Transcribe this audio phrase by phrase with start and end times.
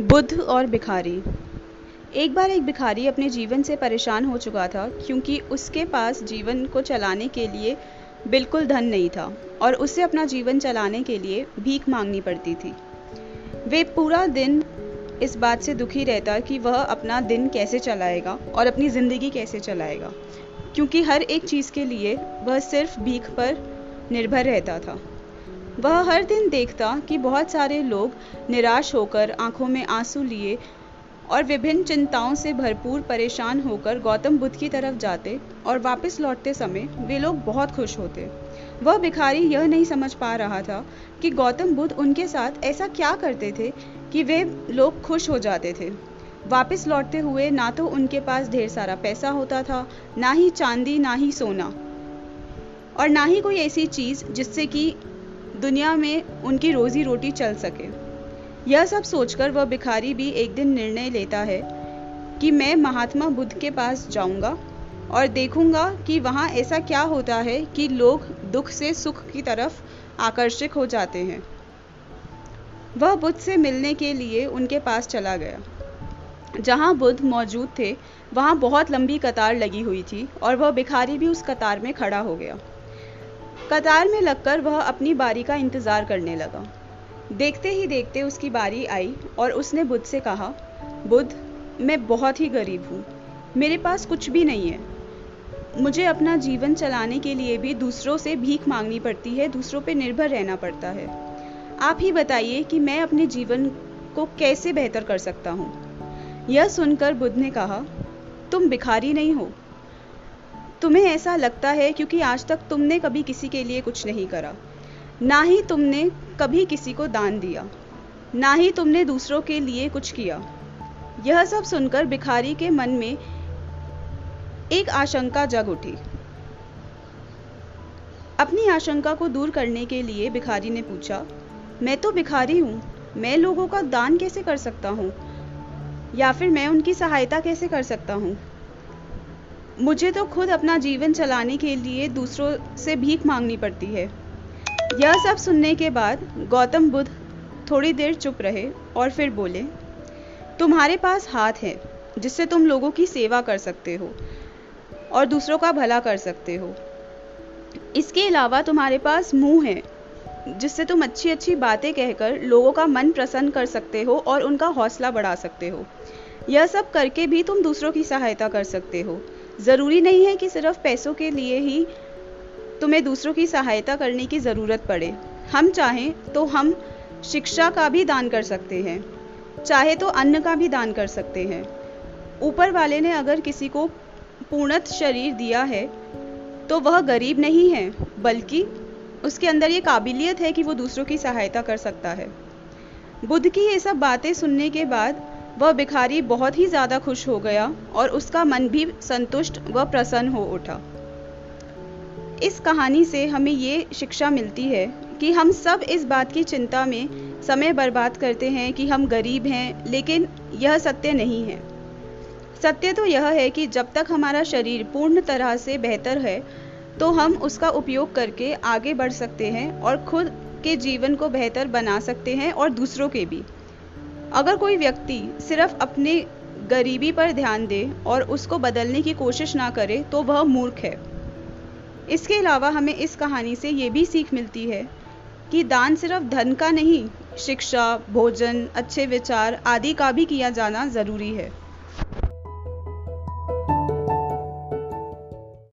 [0.00, 1.22] बुद्ध और भिखारी।
[2.14, 6.64] एक बार एक भिखारी अपने जीवन से परेशान हो चुका था, क्योंकि उसके पास जीवन
[6.66, 7.76] को चलाने के लिए
[8.28, 9.24] बिल्कुल धन नहीं था
[9.62, 12.74] और उसे अपना जीवन चलाने के लिए भीख मांगनी पड़ती थी।
[13.68, 14.62] वे पूरा दिन
[15.22, 19.60] इस बात से दुखी रहता कि वह अपना दिन कैसे चलाएगा और अपनी ज़िंदगी कैसे
[19.60, 20.12] चलाएगा,
[20.74, 24.98] क्योंकि हर एक चीज़ के लिए वह सिर्फ़ भीख पर निर्भर रहता था।
[25.80, 28.12] वह हर दिन देखता कि बहुत सारे लोग
[28.50, 30.58] निराश होकर आँखों में आँसू लिए
[31.30, 36.54] और विभिन्न चिंताओं से भरपूर परेशान होकर गौतम बुद्ध की तरफ़ जाते और वापस लौटते
[36.54, 38.28] समय वे लोग बहुत खुश होते।
[38.82, 40.84] वह भिखारी यह नहीं समझ पा रहा था
[41.22, 43.70] कि गौतम बुद्ध उनके साथ ऐसा क्या करते थे
[44.12, 45.90] कि वे लोग खुश हो जाते थे।
[46.48, 49.86] वापस लौटते हुए ना तो उनके पास ढेर सारा पैसा होता था,
[50.18, 51.66] ना ही चांदी, ना ही सोना
[52.96, 54.94] और ना ही कोई ऐसी चीज़ जिससे कि
[55.60, 57.88] दुनिया में उनकी रोज़ी रोटी चल सके।
[58.70, 61.60] यह सब सोचकर वह भिखारी भी एक दिन निर्णय लेता है
[62.40, 64.56] कि मैं महात्मा बुद्ध के पास जाऊँगा
[65.10, 69.82] और देखूँगा कि वहाँ ऐसा क्या होता है कि लोग दुख से सुख की तरफ़
[70.20, 71.42] आकर्षित हो जाते हैं।
[72.98, 75.60] वह बुद्ध से मिलने के लिए उनके पास चला गया।
[76.60, 77.96] जहाँ बुद्ध मौजूद थे,
[78.34, 82.18] वहाँ बहुत लंबी कतार लगी हुई थी और वह भिखारी भी उस कतार में खड़ा
[82.18, 82.58] हो गया।
[83.72, 86.66] कतार में लगकर वह अपनी बारी का इंतज़ार करने लगा।
[87.32, 90.52] देखते ही देखते उसकी बारी आई और उसने बुद्ध से कहा,
[91.06, 91.36] बुद्ध,
[91.80, 93.04] मैं बहुत ही गरीब हूँ।
[93.56, 94.78] मेरे पास कुछ भी नहीं है।
[95.78, 99.94] मुझे अपना जीवन चलाने के लिए भी दूसरों से भीख मांगनी पड़ती है, दूसरों पर
[99.94, 101.36] निर्भर रहना पड़ता है।
[101.80, 103.66] आप ही बताइए कि मैं अपने जीवन
[104.14, 105.86] को कैसे बेहतर कर सकता हूँ?
[106.50, 107.84] यह सुनकर बुद्ध ने कहा,
[108.52, 109.52] तुम भिखारी नहीं हो।
[110.82, 114.54] तुम्हें ऐसा लगता है क्योंकि आज तक तुमने कभी किसी के लिए कुछ नहीं करा।
[115.22, 116.10] ना ही तुमने
[116.40, 117.68] कभी किसी को दान दिया।
[118.34, 120.42] ना ही तुमने दूसरों के लिए कुछ किया।
[121.24, 123.18] यह सब सुनकर भिखारी के मन में
[124.72, 125.96] एक आशंका जग उठी।
[128.40, 131.24] अपनी आशंका को दूर करने के लिए भिखारी ने पूछा,
[131.82, 132.82] मैं तो भिखारी हूँ।
[133.16, 135.12] मैं लोगों का दान कैसे कर सकता हूँ?
[136.14, 138.36] या फिर मैं उनकी सहायता कैसे कर सकता हूँ?
[139.80, 144.04] मुझे तो खुद अपना जीवन चलाने के लिए दूसरों से भीख मांगनी पड़ती है।
[145.00, 146.20] यह सब सुनने के बाद
[146.50, 147.08] गौतम बुद्ध
[147.70, 149.62] थोड़ी देर चुप रहे और फिर बोले,
[150.58, 151.80] तुम्हारे पास हाथ है,
[152.18, 154.10] जिससे तुम लोगों की सेवा कर सकते हो
[155.12, 156.74] और दूसरों का भला कर सकते हो।
[157.96, 159.82] इसके अलावा तुम्हारे पास मुँह है,
[160.48, 164.66] जिससे तुम अच्छी अच्छी बातें कहकर लोगों का मन प्रसन्न कर सकते हो और उनका
[164.66, 165.86] हौसला बढ़ा सकते हो।
[166.48, 169.20] यह सब करके भी तुम दूसरों की सहायता कर सकते हो।
[169.60, 171.86] ज़रूरी नहीं है कि सिर्फ़ पैसों के लिए ही
[172.80, 175.12] तुम्हें दूसरों की सहायता करने की ज़रूरत पड़े।
[175.52, 176.74] हम चाहें तो हम
[177.24, 179.04] शिक्षा का भी दान कर सकते हैं,
[179.64, 181.62] चाहे तो अन्न का भी दान कर सकते हैं।
[182.42, 183.86] ऊपर वाले ने अगर किसी को
[184.50, 185.86] पूर्णत शरीर दिया है
[186.68, 188.62] तो वह गरीब नहीं है, बल्कि
[189.24, 192.28] उसके अंदर ये काबिलियत है कि वो दूसरों की सहायता कर सकता है।
[193.24, 195.22] बुद्ध की ये सब बातें सुनने के बाद
[195.58, 200.28] वह भिखारी बहुत ही ज़्यादा खुश हो गया और उसका मन भी संतुष्ट व प्रसन्न
[200.28, 200.80] हो उठा।
[202.42, 204.86] इस कहानी से हमें ये शिक्षा मिलती है
[205.20, 207.08] कि हम सब इस बात की चिंता में
[207.42, 211.58] समय बर्बाद करते हैं कि हम गरीब हैं, लेकिन यह सत्य नहीं है।
[212.62, 216.38] सत्य तो यह है कि जब तक हमारा शरीर पूर्ण तरह से बेहतर है
[217.00, 220.30] तो हम उसका उपयोग करके आगे बढ़ सकते हैं और खुद
[220.64, 223.42] के जीवन को बेहतर बना सकते हैं और दूसरों के भी।
[224.36, 226.14] अगर कोई व्यक्ति सिर्फ़ अपने
[226.70, 230.98] गरीबी पर ध्यान दे और उसको बदलने की कोशिश ना करे तो वह मूर्ख है।
[232.10, 234.82] इसके अलावा हमें इस कहानी से ये भी सीख मिलती है
[235.52, 237.06] कि दान सिर्फ़ धन का नहीं,
[237.38, 241.65] शिक्षा, भोजन, अच्छे विचार आदि का भी किया जाना ज़रूरी है।